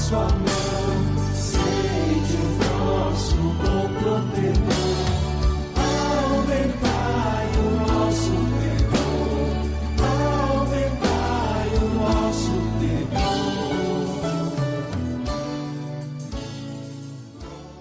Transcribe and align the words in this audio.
sua 0.00 0.26
mão, 0.28 1.34
sede 1.34 2.36
o 2.36 2.48
nosso 2.74 3.36
bom 3.36 3.84
protetor. 4.00 4.90
O 7.58 7.64
nosso 7.86 8.30
o 11.76 11.88
nosso. 11.96 12.50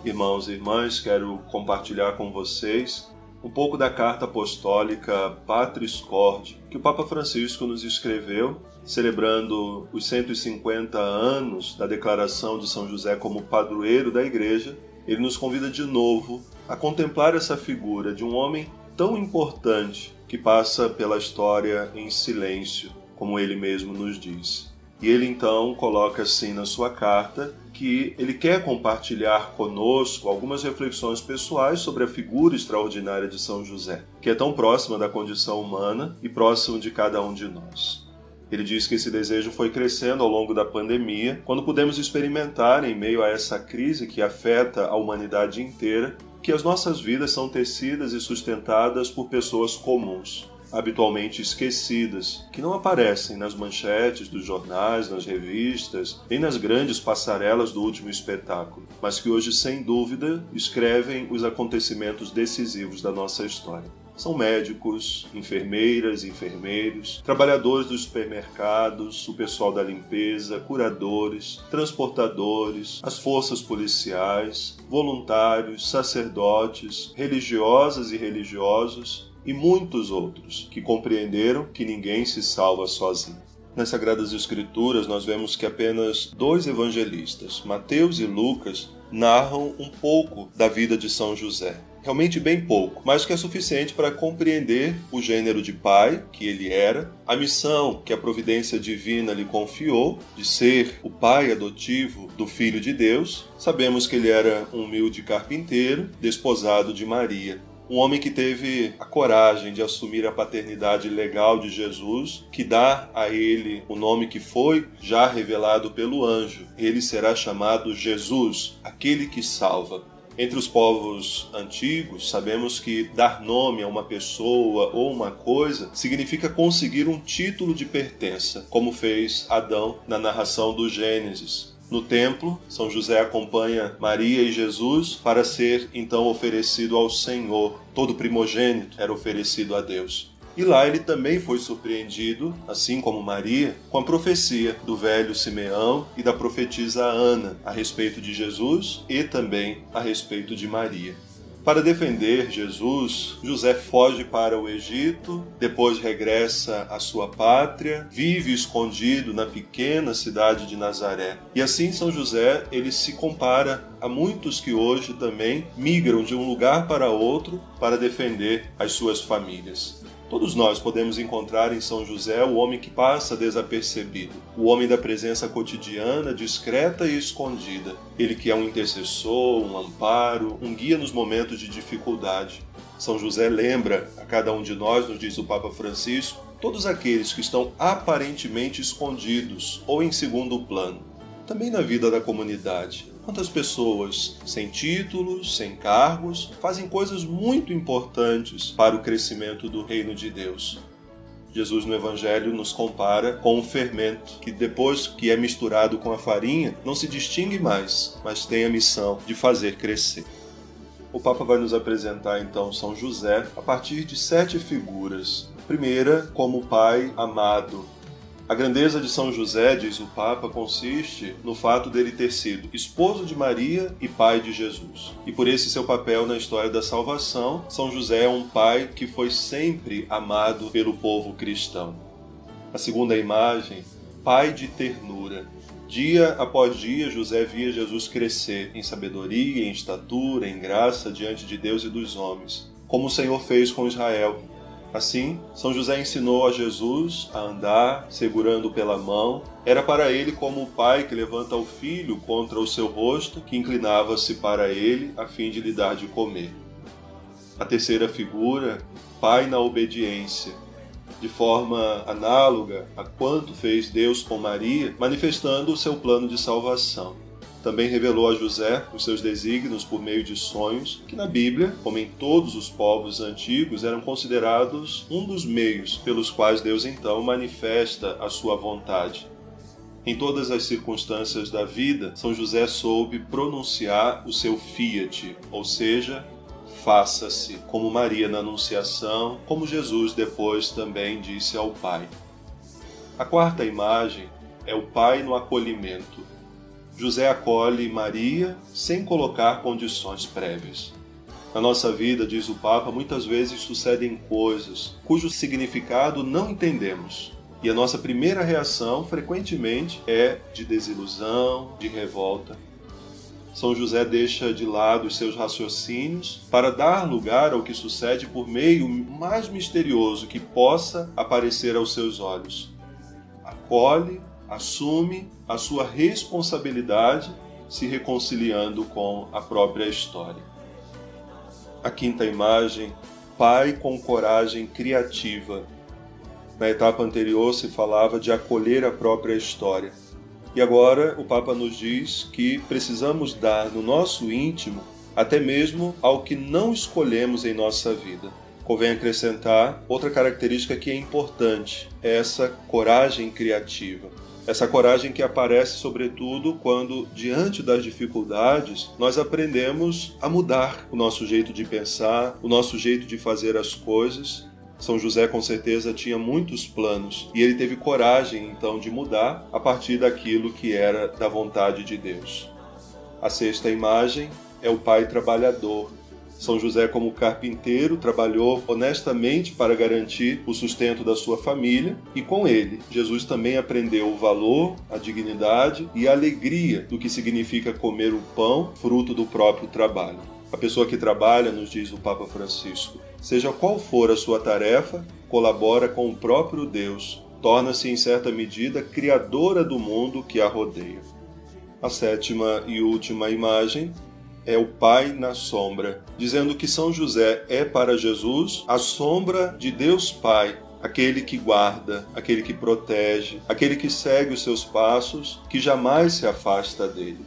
Irmãos 0.03 0.47
e 0.47 0.53
irmãs, 0.53 0.99
quero 0.99 1.37
compartilhar 1.49 2.13
com 2.13 2.31
vocês 2.31 3.09
um 3.43 3.49
pouco 3.49 3.77
da 3.77 3.89
carta 3.89 4.25
apostólica 4.25 5.37
Patris 5.47 5.97
Corde, 5.97 6.59
que 6.69 6.77
o 6.77 6.79
Papa 6.79 7.05
Francisco 7.05 7.65
nos 7.65 7.83
escreveu, 7.83 8.61
celebrando 8.83 9.87
os 9.93 10.07
150 10.07 10.97
anos 10.97 11.75
da 11.75 11.87
declaração 11.87 12.59
de 12.59 12.67
São 12.67 12.87
José 12.87 13.15
como 13.15 13.43
padroeiro 13.43 14.11
da 14.11 14.23
Igreja. 14.23 14.77
Ele 15.07 15.21
nos 15.21 15.37
convida 15.37 15.69
de 15.69 15.83
novo 15.83 16.41
a 16.67 16.75
contemplar 16.75 17.35
essa 17.35 17.55
figura 17.55 18.13
de 18.13 18.23
um 18.23 18.35
homem 18.35 18.67
tão 18.95 19.17
importante 19.17 20.13
que 20.27 20.37
passa 20.37 20.89
pela 20.89 21.17
história 21.17 21.91
em 21.95 22.09
silêncio, 22.09 22.91
como 23.15 23.39
ele 23.39 23.55
mesmo 23.55 23.93
nos 23.93 24.19
diz. 24.19 24.71
E 25.01 25.07
ele 25.07 25.25
então 25.25 25.73
coloca 25.75 26.23
assim 26.23 26.53
na 26.53 26.65
sua 26.65 26.89
carta 26.89 27.55
que 27.73 28.13
ele 28.17 28.33
quer 28.33 28.63
compartilhar 28.63 29.53
conosco 29.55 30.27
algumas 30.27 30.63
reflexões 30.63 31.21
pessoais 31.21 31.79
sobre 31.79 32.03
a 32.03 32.07
figura 32.07 32.55
extraordinária 32.55 33.27
de 33.27 33.39
São 33.39 33.63
José, 33.63 34.03
que 34.21 34.29
é 34.29 34.35
tão 34.35 34.51
próxima 34.51 34.97
da 34.97 35.07
condição 35.07 35.61
humana 35.61 36.17
e 36.21 36.27
próximo 36.27 36.77
de 36.77 36.91
cada 36.91 37.21
um 37.21 37.33
de 37.33 37.47
nós. 37.47 38.09
Ele 38.51 38.63
diz 38.63 38.87
que 38.87 38.95
esse 38.95 39.09
desejo 39.09 39.51
foi 39.51 39.69
crescendo 39.69 40.23
ao 40.23 40.29
longo 40.29 40.53
da 40.53 40.65
pandemia, 40.65 41.41
quando 41.45 41.63
pudemos 41.63 41.97
experimentar, 41.97 42.83
em 42.83 42.95
meio 42.95 43.23
a 43.23 43.29
essa 43.29 43.59
crise 43.59 44.07
que 44.07 44.21
afeta 44.21 44.87
a 44.87 44.95
humanidade 44.95 45.61
inteira, 45.61 46.17
que 46.41 46.51
as 46.51 46.63
nossas 46.63 46.99
vidas 46.99 47.31
são 47.31 47.47
tecidas 47.47 48.11
e 48.11 48.19
sustentadas 48.19 49.09
por 49.09 49.29
pessoas 49.29 49.75
comuns, 49.75 50.49
habitualmente 50.71 51.41
esquecidas, 51.41 52.45
que 52.51 52.61
não 52.61 52.73
aparecem 52.73 53.37
nas 53.37 53.55
manchetes 53.55 54.27
dos 54.27 54.45
jornais, 54.45 55.09
nas 55.09 55.25
revistas, 55.25 56.21
nem 56.29 56.39
nas 56.39 56.57
grandes 56.57 56.99
passarelas 56.99 57.71
do 57.71 57.81
último 57.81 58.09
espetáculo, 58.09 58.87
mas 59.01 59.19
que 59.19 59.29
hoje, 59.29 59.51
sem 59.51 59.83
dúvida, 59.83 60.43
escrevem 60.53 61.27
os 61.31 61.43
acontecimentos 61.43 62.31
decisivos 62.31 63.01
da 63.01 63.11
nossa 63.11 63.45
história. 63.45 63.89
São 64.19 64.37
médicos, 64.37 65.27
enfermeiras, 65.33 66.25
enfermeiros, 66.25 67.21
trabalhadores 67.23 67.87
dos 67.87 68.03
supermercados, 68.03 69.25
o 69.29 69.33
pessoal 69.33 69.71
da 69.71 69.81
limpeza, 69.81 70.59
curadores, 70.59 71.61
transportadores, 71.71 72.99
as 73.01 73.17
forças 73.17 73.61
policiais, 73.61 74.77
voluntários, 74.89 75.89
sacerdotes, 75.89 77.13
religiosas 77.15 78.11
e 78.11 78.17
religiosos, 78.17 79.28
e 79.45 79.53
muitos 79.53 80.11
outros 80.11 80.67
que 80.71 80.81
compreenderam 80.81 81.67
que 81.73 81.85
ninguém 81.85 82.25
se 82.25 82.43
salva 82.43 82.87
sozinho. 82.87 83.41
Nas 83.75 83.89
Sagradas 83.89 84.33
Escrituras, 84.33 85.07
nós 85.07 85.23
vemos 85.23 85.55
que 85.55 85.65
apenas 85.65 86.31
dois 86.35 86.67
evangelistas, 86.67 87.61
Mateus 87.63 88.19
e 88.19 88.25
Lucas, 88.25 88.89
narram 89.11 89.73
um 89.79 89.89
pouco 89.89 90.49
da 90.55 90.67
vida 90.67 90.97
de 90.97 91.09
São 91.09 91.35
José. 91.35 91.79
Realmente 92.01 92.39
bem 92.39 92.61
pouco, 92.61 93.01
mas 93.05 93.25
que 93.25 93.33
é 93.33 93.37
suficiente 93.37 93.93
para 93.93 94.09
compreender 94.09 94.95
o 95.11 95.21
gênero 95.21 95.61
de 95.61 95.73
pai 95.73 96.23
que 96.31 96.47
ele 96.47 96.71
era, 96.71 97.13
a 97.27 97.35
missão 97.35 98.01
que 98.03 98.13
a 98.13 98.17
providência 98.17 98.79
divina 98.79 99.33
lhe 99.33 99.43
confiou 99.43 100.17
de 100.35 100.45
ser 100.45 100.99
o 101.03 101.09
pai 101.09 101.51
adotivo 101.51 102.27
do 102.37 102.47
Filho 102.47 102.79
de 102.79 102.93
Deus. 102.93 103.49
Sabemos 103.57 104.07
que 104.07 104.15
ele 104.15 104.29
era 104.29 104.65
um 104.73 104.83
humilde 104.83 105.21
carpinteiro, 105.23 106.09
desposado 106.21 106.93
de 106.93 107.05
Maria, 107.05 107.61
um 107.89 107.97
homem 107.97 108.19
que 108.19 108.29
teve 108.29 108.93
a 108.99 109.05
coragem 109.05 109.73
de 109.73 109.81
assumir 109.81 110.25
a 110.27 110.31
paternidade 110.31 111.09
legal 111.09 111.59
de 111.59 111.69
Jesus, 111.69 112.45
que 112.51 112.63
dá 112.63 113.09
a 113.15 113.29
ele 113.29 113.83
o 113.89 113.95
nome 113.95 114.27
que 114.27 114.39
foi 114.39 114.87
já 115.01 115.27
revelado 115.27 115.91
pelo 115.91 116.23
anjo. 116.23 116.67
Ele 116.77 117.01
será 117.01 117.35
chamado 117.35 117.95
Jesus, 117.95 118.79
aquele 118.83 119.27
que 119.27 119.41
salva. 119.41 120.03
Entre 120.37 120.57
os 120.57 120.67
povos 120.67 121.49
antigos, 121.53 122.29
sabemos 122.29 122.79
que 122.79 123.09
dar 123.13 123.41
nome 123.41 123.83
a 123.83 123.87
uma 123.87 124.03
pessoa 124.03 124.89
ou 124.93 125.11
uma 125.11 125.31
coisa 125.31 125.89
significa 125.93 126.47
conseguir 126.47 127.09
um 127.09 127.19
título 127.19 127.73
de 127.73 127.85
pertença, 127.85 128.65
como 128.69 128.93
fez 128.93 129.45
Adão 129.49 129.99
na 130.07 130.17
narração 130.17 130.73
do 130.73 130.87
Gênesis. 130.87 131.77
No 131.89 132.03
templo, 132.03 132.59
São 132.69 132.89
José 132.89 133.19
acompanha 133.19 133.95
Maria 133.99 134.43
e 134.43 134.51
Jesus 134.51 135.15
para 135.15 135.43
ser 135.43 135.89
então 135.93 136.27
oferecido 136.27 136.95
ao 136.95 137.09
Senhor. 137.09 137.79
Todo 137.95 138.13
primogênito 138.13 139.01
era 139.01 139.11
oferecido 139.11 139.75
a 139.75 139.81
Deus. 139.81 140.31
E 140.55 140.63
lá 140.63 140.85
ele 140.85 140.99
também 140.99 141.39
foi 141.39 141.57
surpreendido, 141.57 142.53
assim 142.67 143.01
como 143.01 143.23
Maria, 143.23 143.75
com 143.89 143.97
a 143.97 144.03
profecia 144.03 144.75
do 144.85 144.95
velho 144.95 145.33
Simeão 145.33 146.05
e 146.17 146.21
da 146.21 146.33
profetisa 146.33 147.05
Ana 147.05 147.57
a 147.63 147.71
respeito 147.71 148.19
de 148.19 148.33
Jesus 148.33 149.03
e 149.07 149.23
também 149.23 149.83
a 149.93 149.99
respeito 149.99 150.55
de 150.55 150.67
Maria. 150.67 151.15
Para 151.63 151.81
defender 151.81 152.49
Jesus, 152.49 153.37
José 153.43 153.73
foge 153.73 154.23
para 154.23 154.57
o 154.59 154.67
Egito, 154.67 155.45
depois 155.59 155.99
regressa 155.99 156.87
à 156.89 156.99
sua 156.99 157.27
pátria, 157.27 158.07
vive 158.09 158.53
escondido 158.53 159.33
na 159.33 159.45
pequena 159.45 160.13
cidade 160.13 160.65
de 160.65 160.75
Nazaré. 160.75 161.37
E 161.53 161.61
assim 161.61 161.91
São 161.91 162.11
José, 162.11 162.63
ele 162.71 162.91
se 162.91 163.13
compara 163.13 163.89
a 164.01 164.07
muitos 164.07 164.61
que 164.61 164.73
hoje 164.73 165.13
também 165.13 165.67
migram 165.75 166.23
de 166.23 166.33
um 166.33 166.47
lugar 166.47 166.87
para 166.87 167.09
outro 167.09 167.61
para 167.79 167.97
defender 167.97 168.71
as 168.79 168.93
suas 168.93 169.21
famílias. 169.21 170.03
Todos 170.29 170.53
nós 170.53 170.77
podemos 170.77 171.17
encontrar 171.17 171.73
em 171.73 171.81
São 171.81 172.05
José 172.05 172.43
o 172.43 172.53
homem 172.53 172.79
que 172.79 172.91
passa 172.91 173.35
desapercebido, 173.35 174.33
o 174.55 174.65
homem 174.65 174.87
da 174.87 174.95
presença 174.95 175.49
cotidiana, 175.49 176.35
discreta 176.35 177.07
e 177.07 177.17
escondida. 177.17 177.95
Ele 178.17 178.35
que 178.35 178.51
é 178.51 178.55
um 178.55 178.65
intercessor, 178.65 179.63
um 179.63 179.75
amparo, 179.75 180.59
um 180.61 180.75
guia 180.75 180.99
nos 180.99 181.11
momentos 181.11 181.59
de 181.59 181.67
dificuldade. 181.67 182.61
São 182.99 183.17
José 183.17 183.49
lembra 183.49 184.07
a 184.17 184.25
cada 184.25 184.53
um 184.53 184.61
de 184.61 184.75
nós, 184.75 185.09
nos 185.09 185.17
diz 185.17 185.35
o 185.39 185.45
Papa 185.45 185.71
Francisco, 185.71 186.45
todos 186.61 186.85
aqueles 186.85 187.33
que 187.33 187.41
estão 187.41 187.71
aparentemente 187.79 188.81
escondidos 188.81 189.81
ou 189.87 190.03
em 190.03 190.11
segundo 190.11 190.59
plano, 190.59 191.01
também 191.47 191.71
na 191.71 191.81
vida 191.81 192.11
da 192.11 192.21
comunidade. 192.21 193.11
Quantas 193.29 193.47
pessoas 193.47 194.37
sem 194.43 194.69
títulos, 194.69 195.55
sem 195.55 195.75
cargos, 195.75 196.51
fazem 196.59 196.89
coisas 196.89 197.23
muito 197.23 197.71
importantes 197.71 198.71
para 198.71 198.95
o 198.95 199.03
crescimento 199.03 199.69
do 199.69 199.85
reino 199.85 200.15
de 200.15 200.31
Deus. 200.31 200.79
Jesus 201.53 201.85
no 201.85 201.93
Evangelho 201.93 202.51
nos 202.51 202.71
compara 202.71 203.33
com 203.33 203.59
um 203.59 203.61
fermento 203.61 204.39
que, 204.39 204.51
depois 204.51 205.05
que 205.05 205.29
é 205.29 205.37
misturado 205.37 205.99
com 205.99 206.11
a 206.11 206.17
farinha, 206.17 206.75
não 206.83 206.95
se 206.95 207.07
distingue 207.07 207.59
mais, 207.59 208.17
mas 208.23 208.47
tem 208.47 208.65
a 208.65 208.69
missão 208.69 209.19
de 209.27 209.35
fazer 209.35 209.75
crescer. 209.75 210.25
O 211.13 211.19
Papa 211.19 211.43
vai 211.43 211.59
nos 211.59 211.71
apresentar 211.71 212.41
então 212.41 212.73
São 212.73 212.95
José 212.95 213.45
a 213.55 213.61
partir 213.61 214.05
de 214.05 214.17
sete 214.17 214.57
figuras. 214.57 215.49
Primeira, 215.67 216.23
como 216.33 216.65
pai 216.65 217.13
amado, 217.15 217.85
a 218.49 218.55
grandeza 218.55 218.99
de 218.99 219.07
São 219.07 219.31
José, 219.31 219.75
diz 219.75 219.99
o 219.99 220.07
Papa, 220.07 220.49
consiste 220.49 221.35
no 221.43 221.53
fato 221.53 221.87
dele 221.87 222.11
ter 222.11 222.33
sido 222.33 222.67
esposo 222.73 223.23
de 223.23 223.35
Maria 223.35 223.95
e 224.01 224.07
pai 224.07 224.41
de 224.41 224.51
Jesus. 224.51 225.13
E 225.23 225.31
por 225.31 225.47
esse 225.47 225.69
seu 225.69 225.83
papel 225.83 226.25
na 226.25 226.35
história 226.35 226.67
da 226.67 226.81
salvação, 226.81 227.63
São 227.69 227.91
José 227.91 228.23
é 228.23 228.27
um 228.27 228.49
pai 228.49 228.89
que 228.95 229.05
foi 229.05 229.29
sempre 229.29 230.07
amado 230.09 230.71
pelo 230.71 230.95
povo 230.95 231.33
cristão. 231.33 231.95
A 232.73 232.79
segunda 232.79 233.15
imagem, 233.15 233.83
pai 234.23 234.51
de 234.51 234.67
ternura. 234.67 235.45
Dia 235.87 236.29
após 236.39 236.75
dia, 236.75 237.11
José 237.11 237.45
via 237.45 237.71
Jesus 237.71 238.07
crescer 238.07 238.71
em 238.73 238.81
sabedoria, 238.81 239.63
em 239.63 239.71
estatura, 239.71 240.49
em 240.49 240.57
graça 240.57 241.11
diante 241.11 241.45
de 241.45 241.55
Deus 241.55 241.83
e 241.83 241.89
dos 241.89 242.15
homens, 242.15 242.67
como 242.87 243.05
o 243.05 243.11
Senhor 243.11 243.39
fez 243.43 243.71
com 243.71 243.87
Israel, 243.87 244.41
Assim, 244.91 245.39
São 245.53 245.71
José 245.71 246.01
ensinou 246.01 246.47
a 246.47 246.51
Jesus 246.51 247.29
a 247.33 247.39
andar 247.39 248.07
segurando 248.09 248.71
pela 248.71 248.97
mão. 248.97 249.43
Era 249.63 249.83
para 249.83 250.11
ele 250.11 250.31
como 250.31 250.63
o 250.63 250.67
pai 250.67 251.03
que 251.07 251.13
levanta 251.13 251.55
o 251.55 251.65
filho 251.65 252.17
contra 252.17 252.59
o 252.59 252.65
seu 252.65 252.87
rosto, 252.87 253.41
que 253.41 253.55
inclinava-se 253.55 254.35
para 254.35 254.69
ele 254.69 255.13
a 255.15 255.27
fim 255.27 255.51
de 255.51 255.61
lhe 255.61 255.71
dar 255.71 255.95
de 255.95 256.07
comer. 256.07 256.51
A 257.59 257.65
terceira 257.65 258.09
figura, 258.09 258.79
pai 259.21 259.45
na 259.45 259.59
obediência, 259.59 260.53
de 261.21 261.27
forma 261.27 262.03
análoga 262.07 262.87
a 262.97 263.03
quanto 263.03 263.53
fez 263.53 263.89
Deus 263.89 264.23
com 264.23 264.37
Maria, 264.37 264.95
manifestando 264.97 265.71
o 265.71 265.77
seu 265.77 265.97
plano 265.97 266.27
de 266.27 266.37
salvação. 266.39 267.15
Também 267.61 267.89
revelou 267.89 268.29
a 268.29 268.35
José 268.35 268.85
os 268.93 269.03
seus 269.03 269.21
desígnios 269.21 269.83
por 269.83 270.01
meio 270.01 270.23
de 270.23 270.35
sonhos, 270.35 271.03
que 271.07 271.15
na 271.15 271.27
Bíblia, 271.27 271.75
como 271.83 271.97
em 271.97 272.07
todos 272.07 272.55
os 272.55 272.69
povos 272.69 273.19
antigos, 273.19 273.83
eram 273.83 273.99
considerados 273.99 275.05
um 275.11 275.25
dos 275.25 275.43
meios 275.43 275.97
pelos 275.97 276.31
quais 276.31 276.61
Deus 276.61 276.85
então 276.85 277.21
manifesta 277.21 278.17
a 278.21 278.29
sua 278.29 278.55
vontade. 278.55 279.27
Em 280.05 280.15
todas 280.15 280.49
as 280.49 280.63
circunstâncias 280.63 281.51
da 281.51 281.65
vida, 281.65 282.13
São 282.15 282.33
José 282.33 282.65
soube 282.65 283.19
pronunciar 283.19 284.25
o 284.25 284.31
seu 284.31 284.57
fiat, 284.57 285.35
ou 285.51 285.65
seja, 285.65 286.25
faça-se, 286.83 287.55
como 287.67 287.91
Maria 287.91 288.29
na 288.29 288.39
Anunciação, 288.39 289.37
como 289.45 289.67
Jesus 289.67 290.13
depois 290.13 290.69
também 290.69 291.19
disse 291.19 291.57
ao 291.57 291.71
Pai. 291.71 292.07
A 293.17 293.25
quarta 293.25 293.65
imagem 293.65 294.29
é 294.65 294.73
o 294.73 294.83
Pai 294.83 295.21
no 295.21 295.35
acolhimento. 295.35 296.38
José 296.99 297.29
acolhe 297.29 297.87
Maria 297.87 298.57
sem 298.73 299.05
colocar 299.05 299.61
condições 299.61 300.25
prévias. 300.25 300.91
Na 301.55 301.61
nossa 301.61 301.93
vida, 301.93 302.27
diz 302.27 302.49
o 302.49 302.55
Papa, 302.55 302.91
muitas 302.91 303.25
vezes 303.25 303.61
sucedem 303.61 304.17
coisas 304.27 304.97
cujo 305.05 305.29
significado 305.29 306.25
não 306.25 306.49
entendemos. 306.49 307.31
E 307.63 307.69
a 307.69 307.73
nossa 307.73 307.97
primeira 307.97 308.43
reação, 308.43 309.05
frequentemente, 309.05 310.01
é 310.05 310.39
de 310.53 310.65
desilusão, 310.65 311.77
de 311.79 311.87
revolta. 311.87 312.57
São 313.53 313.73
José 313.73 314.03
deixa 314.03 314.53
de 314.53 314.65
lado 314.65 315.07
os 315.07 315.15
seus 315.15 315.37
raciocínios 315.37 316.41
para 316.51 316.69
dar 316.69 317.09
lugar 317.09 317.53
ao 317.53 317.63
que 317.63 317.73
sucede 317.73 318.27
por 318.27 318.45
meio 318.45 318.89
mais 318.89 319.47
misterioso 319.47 320.27
que 320.27 320.39
possa 320.39 321.09
aparecer 321.15 321.77
aos 321.77 321.93
seus 321.93 322.19
olhos. 322.19 322.69
Acolhe, 323.45 324.19
assume 324.49 325.29
a 325.47 325.57
sua 325.57 325.83
responsabilidade, 325.85 327.31
se 327.69 327.85
reconciliando 327.85 328.83
com 328.85 329.27
a 329.31 329.41
própria 329.41 329.85
história. 329.85 330.41
A 331.83 331.91
quinta 331.91 332.25
imagem, 332.25 332.91
pai 333.37 333.73
com 333.73 333.99
coragem 334.01 334.65
criativa. 334.65 335.63
Na 336.59 336.67
etapa 336.69 337.03
anterior 337.03 337.53
se 337.53 337.67
falava 337.69 338.19
de 338.19 338.31
acolher 338.31 338.83
a 338.83 338.91
própria 338.91 339.35
história. 339.35 339.93
E 340.55 340.61
agora 340.61 341.15
o 341.19 341.23
Papa 341.23 341.53
nos 341.53 341.77
diz 341.77 342.27
que 342.33 342.57
precisamos 342.59 343.33
dar 343.33 343.69
no 343.69 343.81
nosso 343.81 344.31
íntimo 344.31 344.81
até 345.15 345.39
mesmo 345.39 345.95
ao 346.01 346.23
que 346.23 346.35
não 346.35 346.73
escolhemos 346.73 347.45
em 347.45 347.53
nossa 347.53 347.93
vida. 347.93 348.31
Convém 348.69 348.91
acrescentar 348.91 349.83
outra 349.87 350.11
característica 350.11 350.75
que 350.75 350.91
é 350.91 350.95
importante, 350.95 351.89
essa 352.03 352.49
coragem 352.67 353.31
criativa. 353.31 354.09
Essa 354.45 354.67
coragem 354.67 355.11
que 355.11 355.23
aparece 355.23 355.77
sobretudo 355.77 356.53
quando, 356.53 357.07
diante 357.07 357.63
das 357.63 357.81
dificuldades, 357.83 358.91
nós 358.99 359.17
aprendemos 359.17 360.15
a 360.21 360.29
mudar 360.29 360.87
o 360.91 360.95
nosso 360.95 361.25
jeito 361.25 361.51
de 361.51 361.65
pensar, 361.65 362.37
o 362.43 362.47
nosso 362.47 362.77
jeito 362.77 363.07
de 363.07 363.17
fazer 363.17 363.57
as 363.57 363.73
coisas 363.73 364.47
são 364.77 364.99
José 364.99 365.27
com 365.27 365.41
certeza 365.41 365.91
tinha 365.91 366.19
muitos 366.19 366.67
planos 366.67 367.31
e 367.33 367.41
ele 367.41 367.55
teve 367.55 367.75
coragem 367.75 368.51
então 368.51 368.77
de 368.77 368.91
mudar 368.91 369.49
a 369.51 369.59
partir 369.59 369.97
daquilo 369.97 370.53
que 370.53 370.73
era 370.73 371.07
da 371.07 371.27
vontade 371.27 371.83
de 371.83 371.97
Deus. 371.97 372.47
A 373.19 373.31
sexta 373.31 373.67
imagem 373.67 374.29
é 374.61 374.69
o 374.69 374.77
pai 374.77 375.07
trabalhador. 375.07 375.97
São 376.39 376.57
José, 376.57 376.87
como 376.87 377.11
carpinteiro, 377.11 377.97
trabalhou 377.97 378.63
honestamente 378.65 379.51
para 379.51 379.75
garantir 379.75 380.41
o 380.47 380.53
sustento 380.53 381.03
da 381.03 381.13
sua 381.13 381.37
família, 381.37 381.97
e 382.15 382.21
com 382.21 382.47
ele, 382.47 382.79
Jesus 382.89 383.25
também 383.25 383.57
aprendeu 383.57 384.07
o 384.07 384.17
valor, 384.17 384.77
a 384.89 384.97
dignidade 384.97 385.89
e 385.93 386.07
a 386.07 386.13
alegria 386.13 386.83
do 386.83 386.97
que 386.97 387.09
significa 387.09 387.73
comer 387.73 388.13
o 388.13 388.21
pão, 388.37 388.71
fruto 388.73 389.13
do 389.13 389.25
próprio 389.25 389.67
trabalho. 389.67 390.19
A 390.49 390.55
pessoa 390.55 390.85
que 390.85 390.95
trabalha, 390.95 391.51
nos 391.51 391.69
diz 391.69 391.91
o 391.91 391.97
Papa 391.97 392.25
Francisco, 392.25 392.99
seja 393.21 393.51
qual 393.51 393.77
for 393.77 394.09
a 394.09 394.15
sua 394.15 394.39
tarefa, 394.39 395.05
colabora 395.27 395.89
com 395.89 396.09
o 396.09 396.15
próprio 396.15 396.65
Deus, 396.65 397.21
torna-se 397.41 397.89
em 397.89 397.97
certa 397.97 398.31
medida 398.31 398.81
criadora 398.81 399.61
do 399.61 399.77
mundo 399.77 400.23
que 400.23 400.39
a 400.39 400.47
rodeia. 400.47 401.01
A 401.81 401.89
sétima 401.89 402.63
e 402.65 402.81
última 402.81 403.29
imagem 403.29 403.91
é 404.49 404.57
o 404.57 404.65
Pai 404.65 405.13
na 405.13 405.33
sombra, 405.33 406.03
dizendo 406.17 406.55
que 406.55 406.67
São 406.67 406.91
José 406.91 407.45
é 407.47 407.63
para 407.63 407.97
Jesus 407.97 408.65
a 408.67 408.77
sombra 408.77 409.55
de 409.57 409.71
Deus 409.71 410.11
Pai, 410.11 410.57
aquele 410.81 411.21
que 411.21 411.37
guarda, 411.37 412.07
aquele 412.15 412.41
que 412.41 412.53
protege, 412.53 413.39
aquele 413.47 413.75
que 413.75 413.89
segue 413.89 414.33
os 414.33 414.43
seus 414.43 414.65
passos, 414.65 415.39
que 415.49 415.59
jamais 415.59 416.13
se 416.13 416.25
afasta 416.25 416.87
dele. 416.87 417.25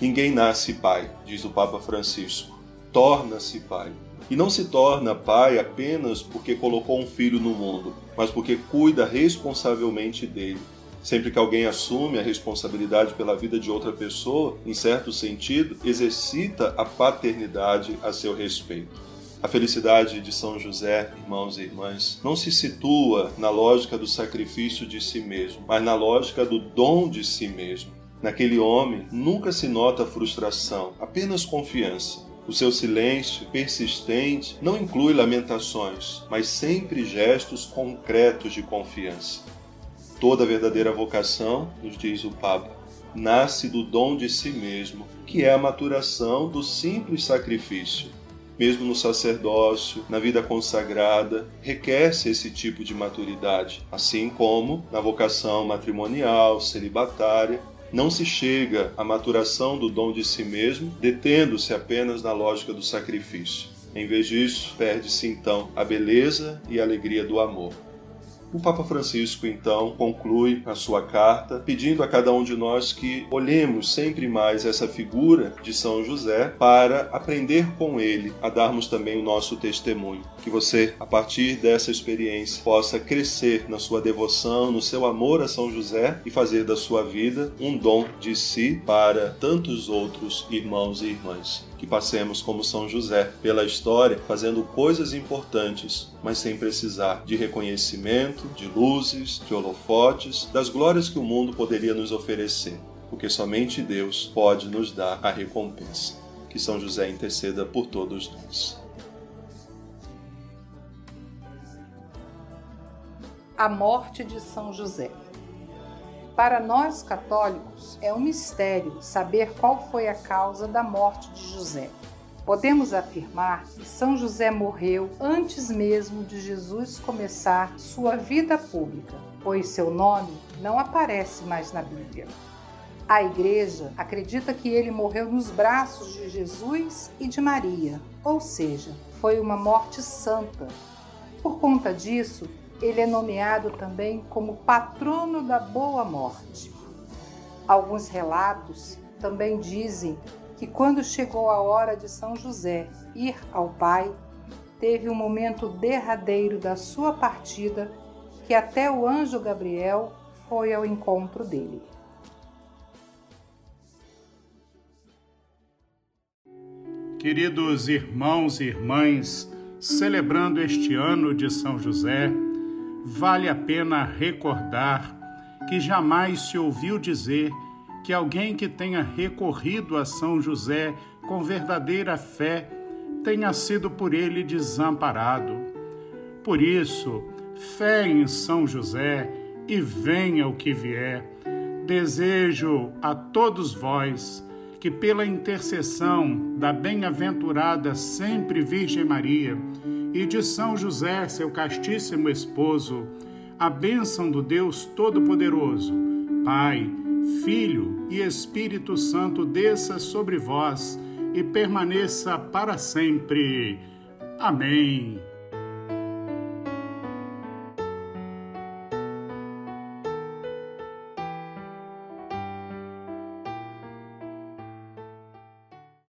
Ninguém 0.00 0.32
nasce 0.32 0.74
pai, 0.74 1.10
diz 1.26 1.44
o 1.44 1.50
Papa 1.50 1.78
Francisco 1.78 2.62
torna-se 2.92 3.60
pai. 3.60 3.90
E 4.30 4.36
não 4.36 4.48
se 4.48 4.66
torna 4.66 5.14
pai 5.14 5.58
apenas 5.58 6.22
porque 6.22 6.54
colocou 6.54 7.00
um 7.00 7.06
filho 7.06 7.40
no 7.40 7.50
mundo, 7.50 7.94
mas 8.16 8.30
porque 8.30 8.56
cuida 8.70 9.04
responsavelmente 9.04 10.26
dele. 10.26 10.60
Sempre 11.02 11.32
que 11.32 11.38
alguém 11.38 11.66
assume 11.66 12.18
a 12.18 12.22
responsabilidade 12.22 13.14
pela 13.14 13.36
vida 13.36 13.58
de 13.58 13.70
outra 13.70 13.90
pessoa, 13.90 14.56
em 14.64 14.72
certo 14.72 15.12
sentido, 15.12 15.76
exercita 15.84 16.74
a 16.76 16.84
paternidade 16.84 17.98
a 18.02 18.12
seu 18.12 18.34
respeito. 18.34 19.00
A 19.42 19.48
felicidade 19.48 20.20
de 20.20 20.32
São 20.32 20.60
José, 20.60 21.12
irmãos 21.20 21.58
e 21.58 21.62
irmãs, 21.62 22.20
não 22.22 22.36
se 22.36 22.52
situa 22.52 23.32
na 23.36 23.50
lógica 23.50 23.98
do 23.98 24.06
sacrifício 24.06 24.86
de 24.86 25.00
si 25.00 25.20
mesmo, 25.20 25.64
mas 25.66 25.82
na 25.82 25.96
lógica 25.96 26.44
do 26.44 26.60
dom 26.60 27.10
de 27.10 27.24
si 27.24 27.48
mesmo. 27.48 27.90
Naquele 28.22 28.60
homem 28.60 29.04
nunca 29.10 29.50
se 29.50 29.66
nota 29.66 30.06
frustração, 30.06 30.92
apenas 31.00 31.44
confiança. 31.44 32.20
O 32.46 32.52
seu 32.52 32.70
silêncio 32.70 33.46
persistente 33.46 34.56
não 34.62 34.76
inclui 34.76 35.12
lamentações, 35.12 36.22
mas 36.30 36.46
sempre 36.46 37.04
gestos 37.04 37.64
concretos 37.64 38.52
de 38.52 38.62
confiança. 38.62 39.40
Toda 40.22 40.46
verdadeira 40.46 40.92
vocação, 40.92 41.68
nos 41.82 41.98
diz 41.98 42.22
o 42.22 42.30
Papa, 42.30 42.70
nasce 43.12 43.68
do 43.68 43.82
dom 43.82 44.16
de 44.16 44.28
si 44.28 44.50
mesmo, 44.50 45.04
que 45.26 45.42
é 45.42 45.52
a 45.52 45.58
maturação 45.58 46.48
do 46.48 46.62
simples 46.62 47.24
sacrifício. 47.24 48.06
Mesmo 48.56 48.84
no 48.84 48.94
sacerdócio, 48.94 50.04
na 50.08 50.20
vida 50.20 50.40
consagrada, 50.40 51.48
requer-se 51.60 52.28
esse 52.28 52.52
tipo 52.52 52.84
de 52.84 52.94
maturidade, 52.94 53.84
assim 53.90 54.30
como 54.30 54.86
na 54.92 55.00
vocação 55.00 55.66
matrimonial, 55.66 56.60
celibatária 56.60 57.60
não 57.92 58.08
se 58.08 58.24
chega 58.24 58.92
à 58.96 59.02
maturação 59.02 59.76
do 59.76 59.88
dom 59.88 60.12
de 60.12 60.24
si 60.24 60.44
mesmo 60.44 60.94
detendo-se 61.00 61.74
apenas 61.74 62.22
na 62.22 62.32
lógica 62.32 62.72
do 62.72 62.80
sacrifício. 62.80 63.70
Em 63.92 64.06
vez 64.06 64.28
disso, 64.28 64.72
perde-se 64.78 65.26
então 65.26 65.70
a 65.74 65.82
beleza 65.82 66.62
e 66.70 66.78
a 66.78 66.84
alegria 66.84 67.24
do 67.24 67.40
amor. 67.40 67.72
O 68.52 68.60
Papa 68.60 68.84
Francisco, 68.84 69.46
então, 69.46 69.94
conclui 69.96 70.62
a 70.66 70.74
sua 70.74 71.00
carta 71.00 71.58
pedindo 71.58 72.02
a 72.02 72.08
cada 72.08 72.30
um 72.32 72.44
de 72.44 72.54
nós 72.54 72.92
que 72.92 73.26
olhemos 73.30 73.94
sempre 73.94 74.28
mais 74.28 74.66
essa 74.66 74.86
figura 74.86 75.54
de 75.62 75.72
São 75.72 76.04
José 76.04 76.48
para 76.58 77.08
aprender 77.12 77.66
com 77.78 77.98
ele 77.98 78.30
a 78.42 78.50
darmos 78.50 78.88
também 78.88 79.18
o 79.18 79.22
nosso 79.22 79.56
testemunho. 79.56 80.20
Que 80.42 80.50
você, 80.50 80.94
a 81.00 81.06
partir 81.06 81.56
dessa 81.56 81.90
experiência, 81.90 82.62
possa 82.62 83.00
crescer 83.00 83.64
na 83.70 83.78
sua 83.78 84.02
devoção, 84.02 84.70
no 84.70 84.82
seu 84.82 85.06
amor 85.06 85.40
a 85.40 85.48
São 85.48 85.72
José 85.72 86.20
e 86.26 86.30
fazer 86.30 86.64
da 86.64 86.76
sua 86.76 87.02
vida 87.02 87.54
um 87.58 87.78
dom 87.78 88.04
de 88.20 88.36
si 88.36 88.82
para 88.84 89.30
tantos 89.30 89.88
outros 89.88 90.46
irmãos 90.50 91.00
e 91.00 91.06
irmãs 91.06 91.71
que 91.82 91.86
passemos 91.88 92.40
como 92.40 92.62
São 92.62 92.88
José 92.88 93.32
pela 93.42 93.64
história, 93.64 94.16
fazendo 94.28 94.62
coisas 94.62 95.12
importantes, 95.12 96.12
mas 96.22 96.38
sem 96.38 96.56
precisar 96.56 97.24
de 97.26 97.34
reconhecimento, 97.34 98.46
de 98.54 98.68
luzes, 98.68 99.42
de 99.48 99.52
holofotes, 99.52 100.48
das 100.52 100.68
glórias 100.68 101.08
que 101.08 101.18
o 101.18 101.24
mundo 101.24 101.52
poderia 101.56 101.92
nos 101.92 102.12
oferecer, 102.12 102.78
porque 103.10 103.28
somente 103.28 103.82
Deus 103.82 104.30
pode 104.32 104.68
nos 104.68 104.92
dar 104.92 105.18
a 105.24 105.32
recompensa. 105.32 106.14
Que 106.48 106.56
São 106.56 106.78
José 106.78 107.10
interceda 107.10 107.66
por 107.66 107.88
todos 107.88 108.30
nós. 108.30 108.80
A 113.58 113.68
morte 113.68 114.22
de 114.22 114.40
São 114.40 114.72
José. 114.72 115.10
Para 116.36 116.60
nós 116.60 117.02
católicos, 117.02 117.98
é 118.00 118.12
um 118.12 118.18
mistério 118.18 119.02
saber 119.02 119.52
qual 119.60 119.90
foi 119.90 120.08
a 120.08 120.14
causa 120.14 120.66
da 120.66 120.82
morte 120.82 121.30
de 121.32 121.46
José. 121.52 121.90
Podemos 122.46 122.94
afirmar 122.94 123.64
que 123.64 123.84
São 123.84 124.16
José 124.16 124.50
morreu 124.50 125.10
antes 125.20 125.70
mesmo 125.70 126.24
de 126.24 126.40
Jesus 126.40 126.98
começar 126.98 127.78
sua 127.78 128.16
vida 128.16 128.56
pública, 128.56 129.14
pois 129.42 129.68
seu 129.68 129.90
nome 129.90 130.32
não 130.62 130.78
aparece 130.78 131.44
mais 131.44 131.70
na 131.70 131.82
Bíblia. 131.82 132.26
A 133.06 133.22
Igreja 133.22 133.92
acredita 133.94 134.54
que 134.54 134.70
ele 134.70 134.90
morreu 134.90 135.30
nos 135.30 135.50
braços 135.50 136.14
de 136.14 136.30
Jesus 136.30 137.10
e 137.20 137.28
de 137.28 137.42
Maria, 137.42 138.00
ou 138.24 138.40
seja, 138.40 138.96
foi 139.20 139.38
uma 139.38 139.56
morte 139.56 140.02
santa. 140.02 140.66
Por 141.42 141.60
conta 141.60 141.92
disso, 141.92 142.48
ele 142.82 143.00
é 143.00 143.06
nomeado 143.06 143.70
também 143.70 144.24
como 144.28 144.56
patrono 144.56 145.42
da 145.42 145.60
boa 145.60 146.04
morte. 146.04 146.72
Alguns 147.66 148.08
relatos 148.08 148.98
também 149.20 149.60
dizem 149.60 150.18
que 150.58 150.66
quando 150.66 151.04
chegou 151.04 151.48
a 151.48 151.60
hora 151.60 151.96
de 151.96 152.10
São 152.10 152.34
José 152.34 152.88
ir 153.14 153.36
ao 153.52 153.68
Pai, 153.70 154.12
teve 154.80 155.08
um 155.08 155.14
momento 155.14 155.68
derradeiro 155.68 156.58
da 156.58 156.74
sua 156.74 157.12
partida 157.12 157.90
que 158.46 158.52
até 158.52 158.90
o 158.90 159.06
anjo 159.06 159.38
Gabriel 159.38 160.12
foi 160.48 160.74
ao 160.74 160.84
encontro 160.84 161.44
dele. 161.44 161.80
Queridos 167.20 167.88
irmãos 167.88 168.58
e 168.58 168.64
irmãs, 168.64 169.48
celebrando 169.78 170.60
este 170.60 170.96
ano 170.96 171.32
de 171.32 171.48
São 171.48 171.78
José, 171.78 172.32
vale 173.04 173.48
a 173.48 173.54
pena 173.54 174.04
recordar 174.04 175.16
que 175.68 175.80
jamais 175.80 176.40
se 176.40 176.58
ouviu 176.58 176.98
dizer 176.98 177.50
que 178.04 178.12
alguém 178.12 178.54
que 178.54 178.68
tenha 178.68 179.02
recorrido 179.02 179.96
a 179.96 180.04
São 180.04 180.40
José 180.40 180.94
com 181.26 181.42
verdadeira 181.42 182.16
fé 182.16 182.68
tenha 183.22 183.52
sido 183.52 183.90
por 183.90 184.12
ele 184.12 184.42
desamparado. 184.42 185.54
Por 186.42 186.60
isso, 186.60 187.22
fé 187.76 188.06
em 188.06 188.26
São 188.26 188.66
José 188.66 189.30
e 189.68 189.80
venha 189.80 190.48
o 190.48 190.54
que 190.54 190.72
vier. 190.72 191.24
Desejo 191.86 192.90
a 193.00 193.14
todos 193.14 193.72
vós 193.72 194.44
que, 194.80 194.90
pela 194.90 195.24
intercessão 195.24 196.56
da 196.56 196.72
bem-aventurada 196.72 197.94
sempre 197.94 198.62
Virgem 198.62 199.04
Maria 199.04 199.56
e 200.12 200.26
de 200.26 200.42
São 200.42 200.76
José, 200.76 201.28
seu 201.28 201.50
castíssimo 201.50 202.28
esposo, 202.28 203.06
a 203.58 203.70
bênção 203.70 204.30
do 204.30 204.42
Deus 204.42 204.84
Todo-Poderoso, 204.84 205.94
Pai, 206.44 206.90
Filho 207.44 208.06
e 208.10 208.20
Espírito 208.20 208.96
Santo 208.96 209.44
desça 209.44 209.98
sobre 209.98 210.38
vós 210.38 210.98
e 211.34 211.42
permaneça 211.42 212.38
para 212.38 212.76
sempre. 212.76 213.78
Amém. 214.38 215.20